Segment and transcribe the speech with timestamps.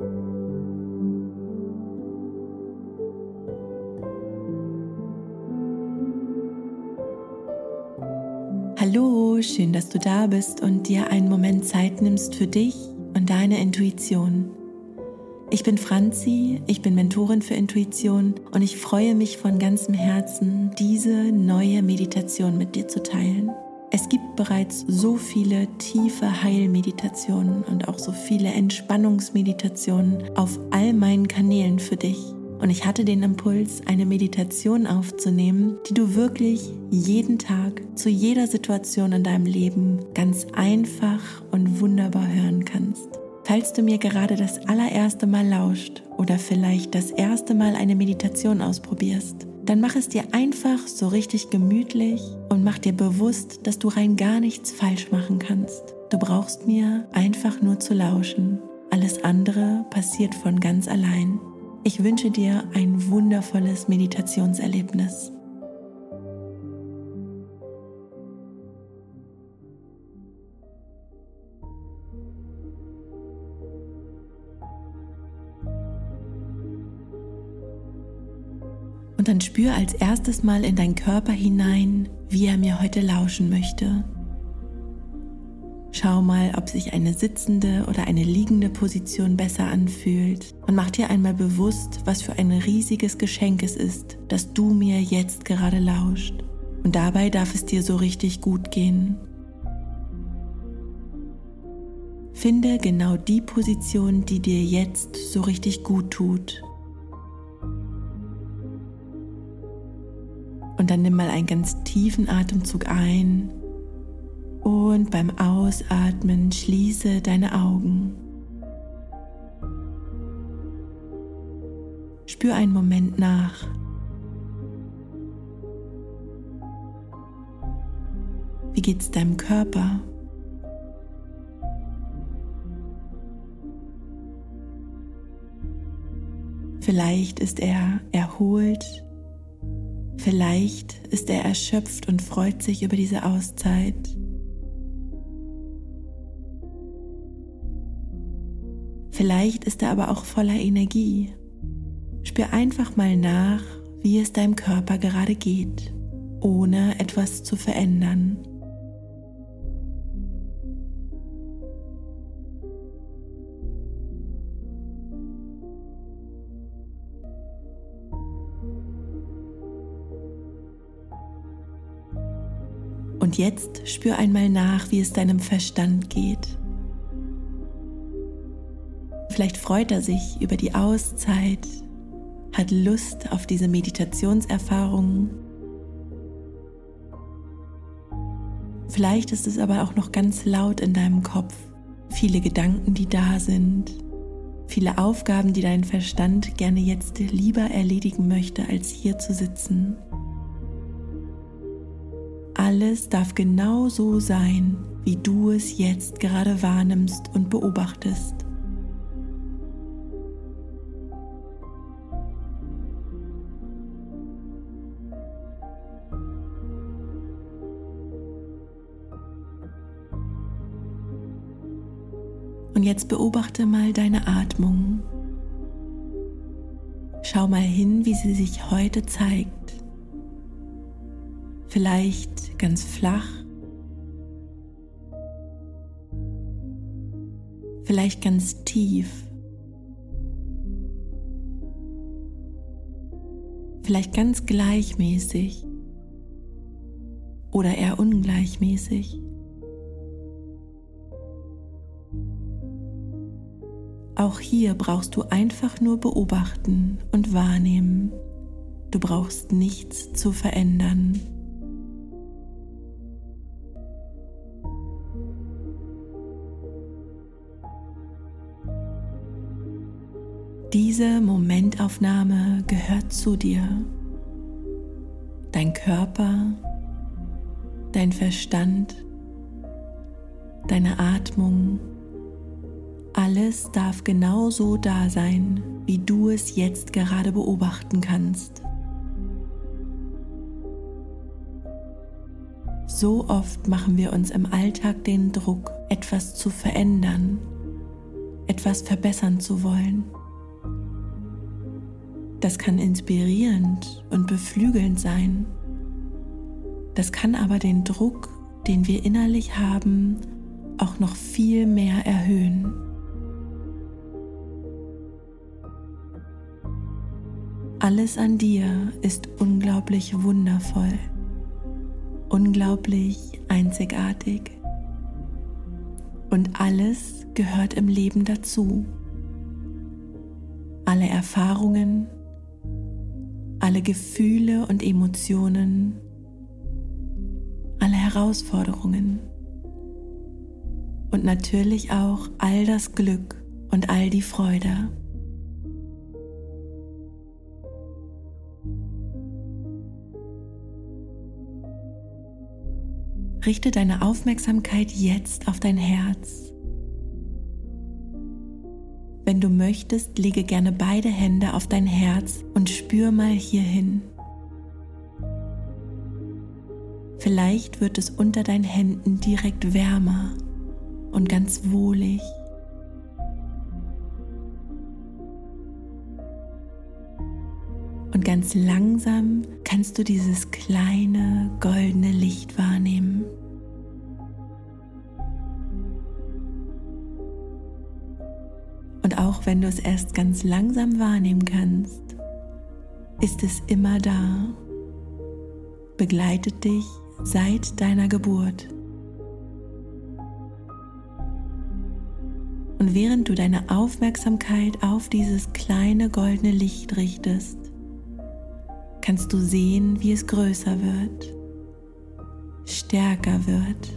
[0.00, 0.06] Hallo,
[9.42, 12.74] schön, dass du da bist und dir einen Moment Zeit nimmst für dich
[13.14, 14.48] und deine Intuition.
[15.50, 20.70] Ich bin Franzi, ich bin Mentorin für Intuition und ich freue mich von ganzem Herzen,
[20.78, 23.50] diese neue Meditation mit dir zu teilen.
[23.92, 31.26] Es gibt bereits so viele tiefe Heilmeditationen und auch so viele Entspannungsmeditationen auf all meinen
[31.26, 32.18] Kanälen für dich.
[32.60, 38.46] Und ich hatte den Impuls, eine Meditation aufzunehmen, die du wirklich jeden Tag zu jeder
[38.46, 41.20] Situation in deinem Leben ganz einfach
[41.50, 43.08] und wunderbar hören kannst.
[43.44, 48.62] Falls du mir gerade das allererste Mal lauscht oder vielleicht das erste Mal eine Meditation
[48.62, 53.86] ausprobierst, dann mach es dir einfach so richtig gemütlich und mach dir bewusst, dass du
[53.86, 55.94] rein gar nichts falsch machen kannst.
[56.10, 58.58] Du brauchst mir einfach nur zu lauschen.
[58.90, 61.38] Alles andere passiert von ganz allein.
[61.84, 65.30] Ich wünsche dir ein wundervolles Meditationserlebnis.
[79.30, 84.02] Dann spür als erstes mal in deinen Körper hinein, wie er mir heute lauschen möchte.
[85.92, 91.10] Schau mal, ob sich eine sitzende oder eine liegende Position besser anfühlt und mach dir
[91.10, 96.34] einmal bewusst, was für ein riesiges Geschenk es ist, dass du mir jetzt gerade lauscht.
[96.82, 99.16] Und dabei darf es dir so richtig gut gehen.
[102.32, 106.62] Finde genau die Position, die dir jetzt so richtig gut tut.
[110.80, 113.50] Und dann nimm mal einen ganz tiefen Atemzug ein
[114.62, 118.14] und beim Ausatmen schließe deine Augen.
[122.24, 123.68] Spür einen Moment nach.
[128.72, 130.00] Wie geht es deinem Körper?
[136.80, 139.04] Vielleicht ist er erholt,
[140.20, 144.16] vielleicht ist er erschöpft und freut sich über diese Auszeit.
[149.10, 151.32] Vielleicht ist er aber auch voller Energie.
[152.22, 153.62] Spür einfach mal nach,
[154.02, 155.92] wie es deinem Körper gerade geht,
[156.40, 158.38] ohne etwas zu verändern.
[173.20, 176.58] Und jetzt spür einmal nach, wie es deinem Verstand geht.
[179.28, 181.66] Vielleicht freut er sich über die Auszeit,
[182.52, 185.30] hat Lust auf diese Meditationserfahrungen.
[188.88, 191.54] Vielleicht ist es aber auch noch ganz laut in deinem Kopf,
[192.08, 193.92] viele Gedanken, die da sind,
[194.66, 199.96] viele Aufgaben, die dein Verstand gerne jetzt lieber erledigen möchte, als hier zu sitzen.
[202.70, 208.46] Alles darf genau so sein, wie du es jetzt gerade wahrnimmst und beobachtest.
[222.74, 225.00] Und jetzt beobachte mal deine Atmung.
[227.24, 229.79] Schau mal hin, wie sie sich heute zeigt.
[231.70, 233.28] Vielleicht ganz flach.
[237.84, 239.08] Vielleicht ganz tief.
[243.84, 245.64] Vielleicht ganz gleichmäßig
[247.52, 249.20] oder eher ungleichmäßig.
[254.16, 258.12] Auch hier brauchst du einfach nur beobachten und wahrnehmen.
[258.90, 261.20] Du brauchst nichts zu verändern.
[270.82, 273.62] Diese Momentaufnahme gehört zu dir.
[275.52, 276.54] Dein Körper,
[277.92, 278.96] dein Verstand,
[280.68, 281.80] deine Atmung
[283.12, 288.62] alles darf genau so da sein, wie du es jetzt gerade beobachten kannst.
[292.86, 297.38] So oft machen wir uns im Alltag den Druck, etwas zu verändern,
[298.46, 300.04] etwas verbessern zu wollen.
[302.40, 305.46] Das kann inspirierend und beflügelnd sein.
[306.94, 308.28] Das kann aber den Druck,
[308.66, 310.16] den wir innerlich haben,
[310.78, 312.72] auch noch viel mehr erhöhen.
[317.78, 320.98] Alles an dir ist unglaublich wundervoll,
[322.28, 324.50] unglaublich einzigartig.
[326.30, 328.84] Und alles gehört im Leben dazu.
[330.84, 332.06] Alle Erfahrungen,
[333.70, 336.00] alle Gefühle und Emotionen,
[337.78, 339.20] alle Herausforderungen
[341.12, 343.40] und natürlich auch all das Glück
[343.70, 344.88] und all die Freude.
[353.46, 356.52] Richte deine Aufmerksamkeit jetzt auf dein Herz.
[359.30, 364.02] Wenn du möchtest, lege gerne beide Hände auf dein Herz und spür mal hierhin.
[367.20, 370.32] Vielleicht wird es unter deinen Händen direkt wärmer
[371.12, 372.20] und ganz wohlig.
[378.12, 383.26] Und ganz langsam kannst du dieses kleine goldene Licht wahrnehmen.
[389.40, 392.02] Auch wenn du es erst ganz langsam wahrnehmen kannst,
[393.20, 394.48] ist es immer da,
[395.96, 396.84] begleitet dich
[397.22, 398.68] seit deiner Geburt.
[402.78, 407.58] Und während du deine Aufmerksamkeit auf dieses kleine goldene Licht richtest,
[409.00, 411.34] kannst du sehen, wie es größer wird,
[412.66, 413.88] stärker wird,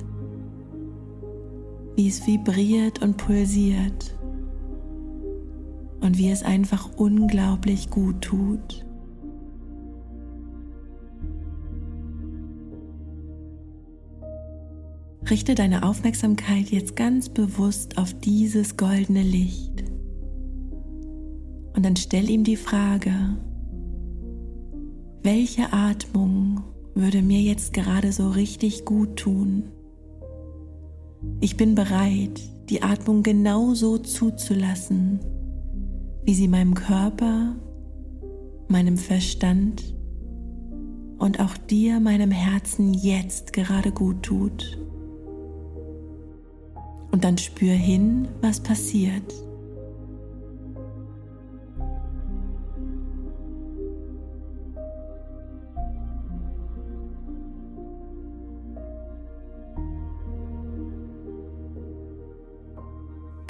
[1.96, 4.16] wie es vibriert und pulsiert
[6.04, 8.86] und wie es einfach unglaublich gut tut.
[15.30, 19.86] Richte deine Aufmerksamkeit jetzt ganz bewusst auf dieses goldene Licht
[21.76, 23.14] und dann stell ihm die Frage,
[25.24, 26.62] welche Atmung
[26.94, 29.64] würde mir jetzt gerade so richtig gut tun?
[31.40, 35.22] Ich bin bereit, die Atmung genauso zuzulassen,
[36.26, 37.56] wie sie meinem Körper,
[38.68, 39.94] meinem Verstand
[41.18, 44.80] und auch dir, meinem Herzen jetzt gerade gut tut.
[47.12, 49.34] Und dann spür hin, was passiert.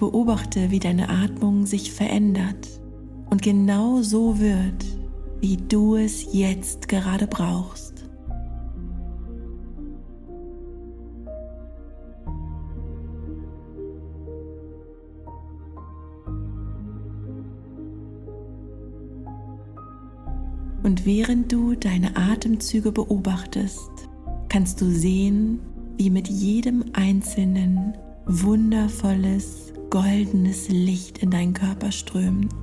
[0.03, 2.67] Beobachte, wie deine Atmung sich verändert
[3.29, 4.83] und genau so wird,
[5.39, 8.03] wie du es jetzt gerade brauchst.
[20.83, 24.09] Und während du deine Atemzüge beobachtest,
[24.49, 25.61] kannst du sehen,
[25.95, 27.94] wie mit jedem einzelnen
[28.25, 32.55] wundervolles goldenes Licht in deinen Körper strömt,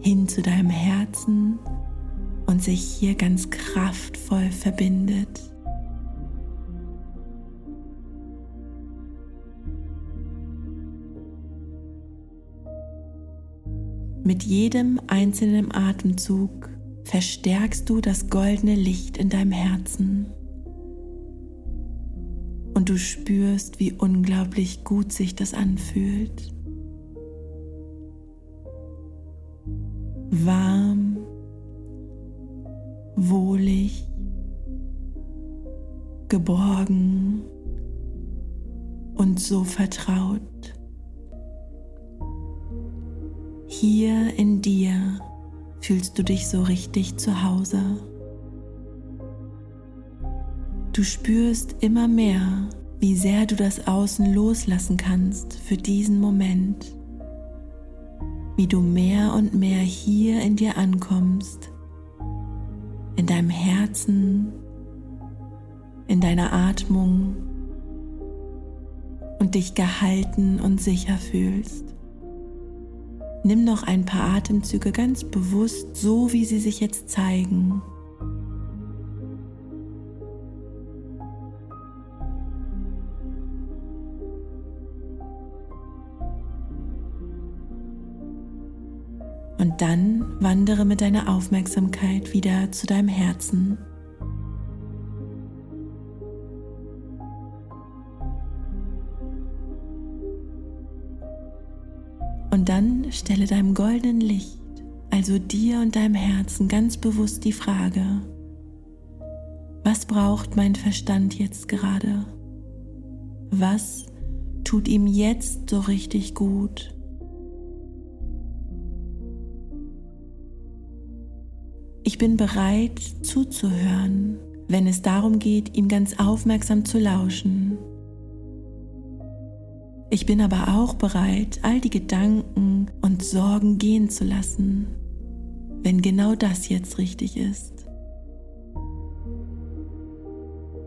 [0.00, 1.58] hin zu deinem Herzen
[2.46, 5.40] und sich hier ganz kraftvoll verbindet.
[14.24, 16.68] Mit jedem einzelnen Atemzug
[17.04, 20.26] verstärkst du das goldene Licht in deinem Herzen
[22.82, 26.52] und du spürst, wie unglaublich gut sich das anfühlt.
[30.30, 31.18] Warm,
[33.14, 34.08] wohlig,
[36.28, 37.44] geborgen
[39.14, 40.74] und so vertraut.
[43.68, 45.20] Hier in dir
[45.78, 47.80] fühlst du dich so richtig zu Hause.
[50.92, 52.68] Du spürst immer mehr,
[53.00, 56.94] wie sehr du das Außen loslassen kannst für diesen Moment,
[58.58, 61.70] wie du mehr und mehr hier in dir ankommst,
[63.16, 64.52] in deinem Herzen,
[66.08, 67.36] in deiner Atmung
[69.38, 71.86] und dich gehalten und sicher fühlst.
[73.44, 77.80] Nimm noch ein paar Atemzüge ganz bewusst, so wie sie sich jetzt zeigen.
[89.62, 93.78] Und dann wandere mit deiner Aufmerksamkeit wieder zu deinem Herzen.
[102.50, 104.58] Und dann stelle deinem goldenen Licht,
[105.10, 108.04] also dir und deinem Herzen, ganz bewusst die Frage,
[109.84, 112.26] was braucht mein Verstand jetzt gerade?
[113.52, 114.06] Was
[114.64, 116.96] tut ihm jetzt so richtig gut?
[122.04, 127.78] Ich bin bereit zuzuhören, wenn es darum geht, ihm ganz aufmerksam zu lauschen.
[130.10, 134.88] Ich bin aber auch bereit, all die Gedanken und Sorgen gehen zu lassen,
[135.82, 137.86] wenn genau das jetzt richtig ist.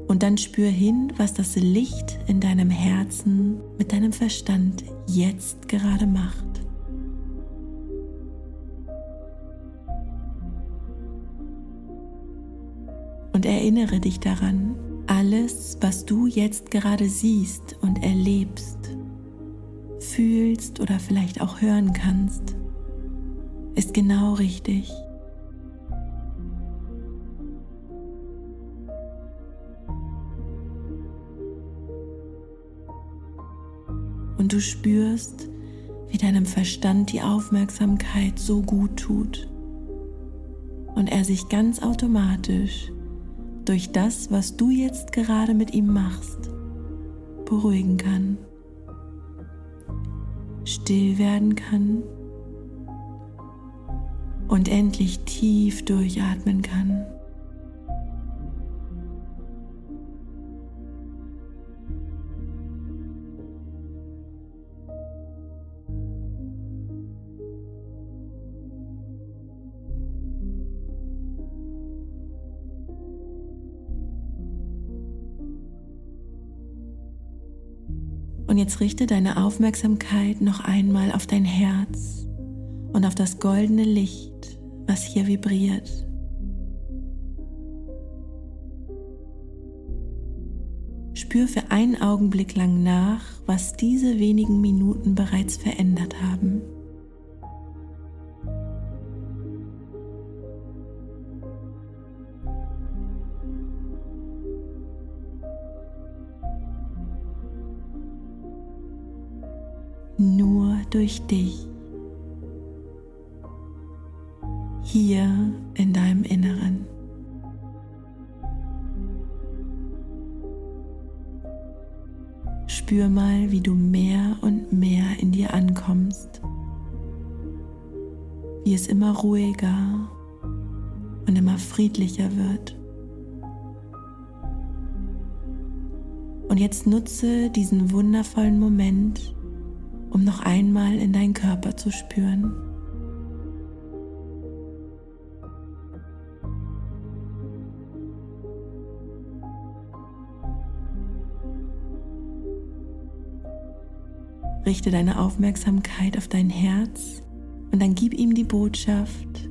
[0.07, 6.05] Und dann spür hin, was das Licht in deinem Herzen mit deinem Verstand jetzt gerade
[6.05, 6.64] macht.
[13.65, 14.75] Erinnere dich daran,
[15.07, 18.77] alles, was du jetzt gerade siehst und erlebst,
[19.99, 22.55] fühlst oder vielleicht auch hören kannst,
[23.73, 24.91] ist genau richtig.
[34.37, 35.49] Und du spürst,
[36.09, 39.47] wie deinem Verstand die Aufmerksamkeit so gut tut
[40.93, 42.91] und er sich ganz automatisch
[43.65, 46.49] durch das, was du jetzt gerade mit ihm machst,
[47.45, 48.37] beruhigen kann,
[50.63, 52.03] still werden kann
[54.47, 57.05] und endlich tief durchatmen kann.
[78.55, 82.25] Und jetzt richte deine Aufmerksamkeit noch einmal auf dein Herz
[82.93, 84.57] und auf das goldene Licht,
[84.87, 86.07] was hier vibriert.
[91.15, 96.61] Spür für einen Augenblick lang nach, was diese wenigen Minuten bereits verändert haben.
[110.25, 111.67] Nur durch dich.
[114.81, 115.29] Hier
[115.75, 116.85] in deinem Inneren.
[122.67, 126.41] Spür mal, wie du mehr und mehr in dir ankommst,
[128.63, 130.09] wie es immer ruhiger
[131.27, 132.75] und immer friedlicher wird.
[136.47, 139.34] Und jetzt nutze diesen wundervollen Moment,
[140.15, 142.49] um noch einmal in deinen Körper zu spüren.
[154.65, 157.21] Richte deine Aufmerksamkeit auf dein Herz
[157.73, 159.49] und dann gib ihm die Botschaft,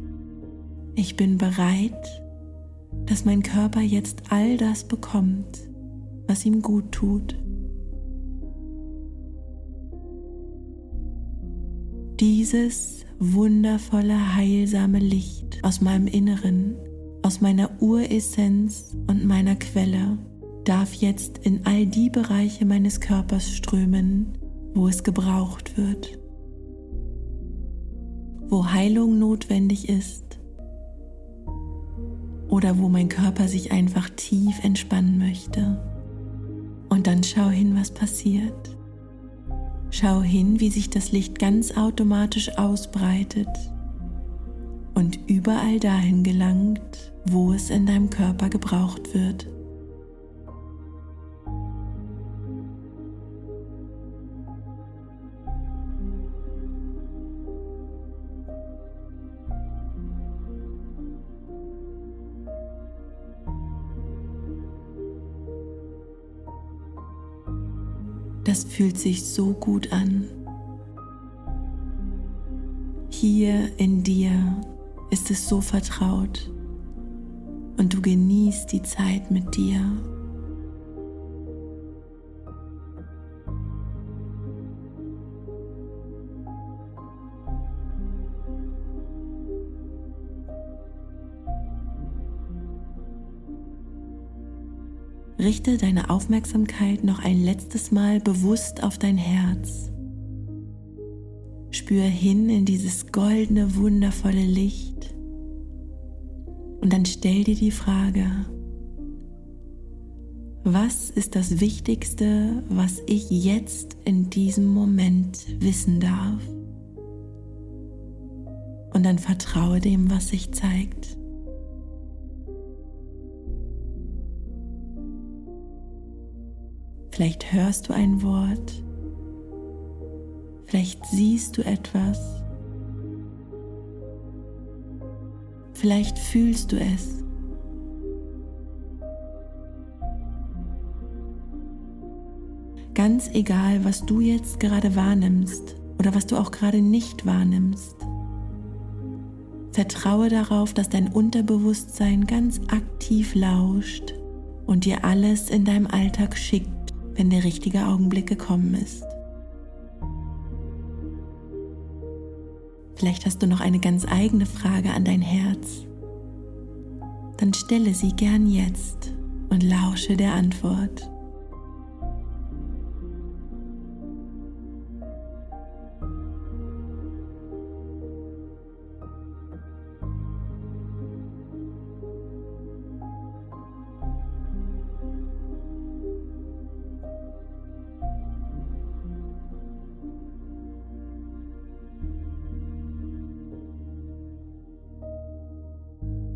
[0.94, 2.23] ich bin bereit,
[3.04, 5.68] dass mein Körper jetzt all das bekommt,
[6.26, 7.37] was ihm gut tut.
[12.21, 16.76] Dieses wundervolle, heilsame Licht aus meinem Inneren,
[17.23, 20.18] aus meiner Uressenz und meiner Quelle
[20.64, 24.38] darf jetzt in all die Bereiche meines Körpers strömen,
[24.75, 26.18] wo es gebraucht wird,
[28.49, 30.38] wo Heilung notwendig ist
[32.49, 35.80] oder wo mein Körper sich einfach tief entspannen möchte.
[36.88, 38.74] Und dann schau hin, was passiert.
[39.97, 43.47] Schau hin, wie sich das Licht ganz automatisch ausbreitet
[44.95, 49.47] und überall dahin gelangt, wo es in deinem Körper gebraucht wird.
[68.75, 70.28] Fühlt sich so gut an.
[73.09, 74.33] Hier in dir
[75.11, 76.50] ist es so vertraut
[77.76, 79.81] und du genießt die Zeit mit dir.
[95.45, 99.91] Richte deine Aufmerksamkeit noch ein letztes Mal bewusst auf dein Herz.
[101.71, 105.15] Spür hin in dieses goldene, wundervolle Licht
[106.81, 108.27] und dann stell dir die Frage,
[110.65, 116.41] was ist das Wichtigste, was ich jetzt in diesem Moment wissen darf?
[118.93, 121.19] Und dann vertraue dem, was sich zeigt.
[127.14, 128.83] Vielleicht hörst du ein Wort,
[130.66, 132.42] vielleicht siehst du etwas,
[135.75, 137.23] vielleicht fühlst du es.
[142.94, 147.94] Ganz egal, was du jetzt gerade wahrnimmst oder was du auch gerade nicht wahrnimmst.
[149.71, 154.14] Vertraue darauf, dass dein Unterbewusstsein ganz aktiv lauscht
[154.66, 156.74] und dir alles in deinem Alltag schickt,
[157.14, 159.04] wenn der richtige Augenblick gekommen ist.
[162.97, 165.85] Vielleicht hast du noch eine ganz eigene Frage an dein Herz.
[167.37, 169.12] Dann stelle sie gern jetzt
[169.50, 171.11] und lausche der Antwort.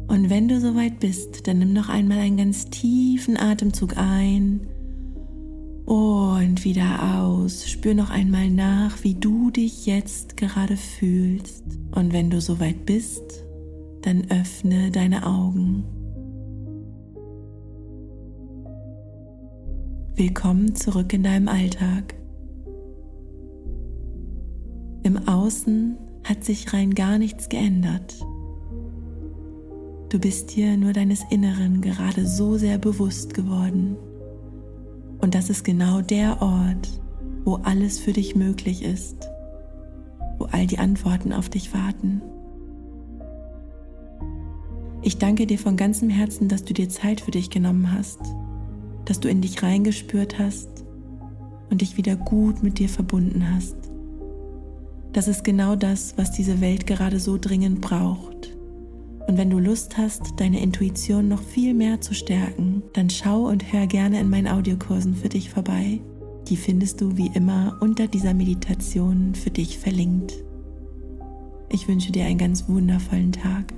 [0.09, 4.67] Und wenn du soweit bist, dann nimm noch einmal einen ganz tiefen Atemzug ein
[5.85, 7.69] und wieder aus.
[7.69, 11.63] Spür noch einmal nach, wie du dich jetzt gerade fühlst.
[11.93, 13.45] Und wenn du soweit bist,
[14.01, 15.85] dann öffne deine Augen.
[20.15, 22.15] Willkommen zurück in deinem Alltag.
[25.03, 28.17] Im Außen hat sich rein gar nichts geändert.
[30.09, 33.97] Du bist dir nur deines Inneren gerade so sehr bewusst geworden.
[35.21, 36.89] Und das ist genau der Ort,
[37.45, 39.29] wo alles für dich möglich ist,
[40.39, 42.23] wo all die Antworten auf dich warten.
[45.03, 48.21] Ich danke dir von ganzem Herzen, dass du dir Zeit für dich genommen hast,
[49.05, 50.69] dass du in dich reingespürt hast
[51.69, 53.77] und dich wieder gut mit dir verbunden hast.
[55.13, 58.38] Das ist genau das, was diese Welt gerade so dringend braucht.
[59.29, 63.75] Und wenn du Lust hast, deine Intuition noch viel mehr zu stärken, dann schau und
[63.75, 66.01] hör gerne in meinen Audiokursen für dich vorbei.
[66.49, 70.33] Die findest du wie immer unter dieser Meditation für dich verlinkt.
[71.69, 73.75] Ich wünsche dir einen ganz wundervollen Tag.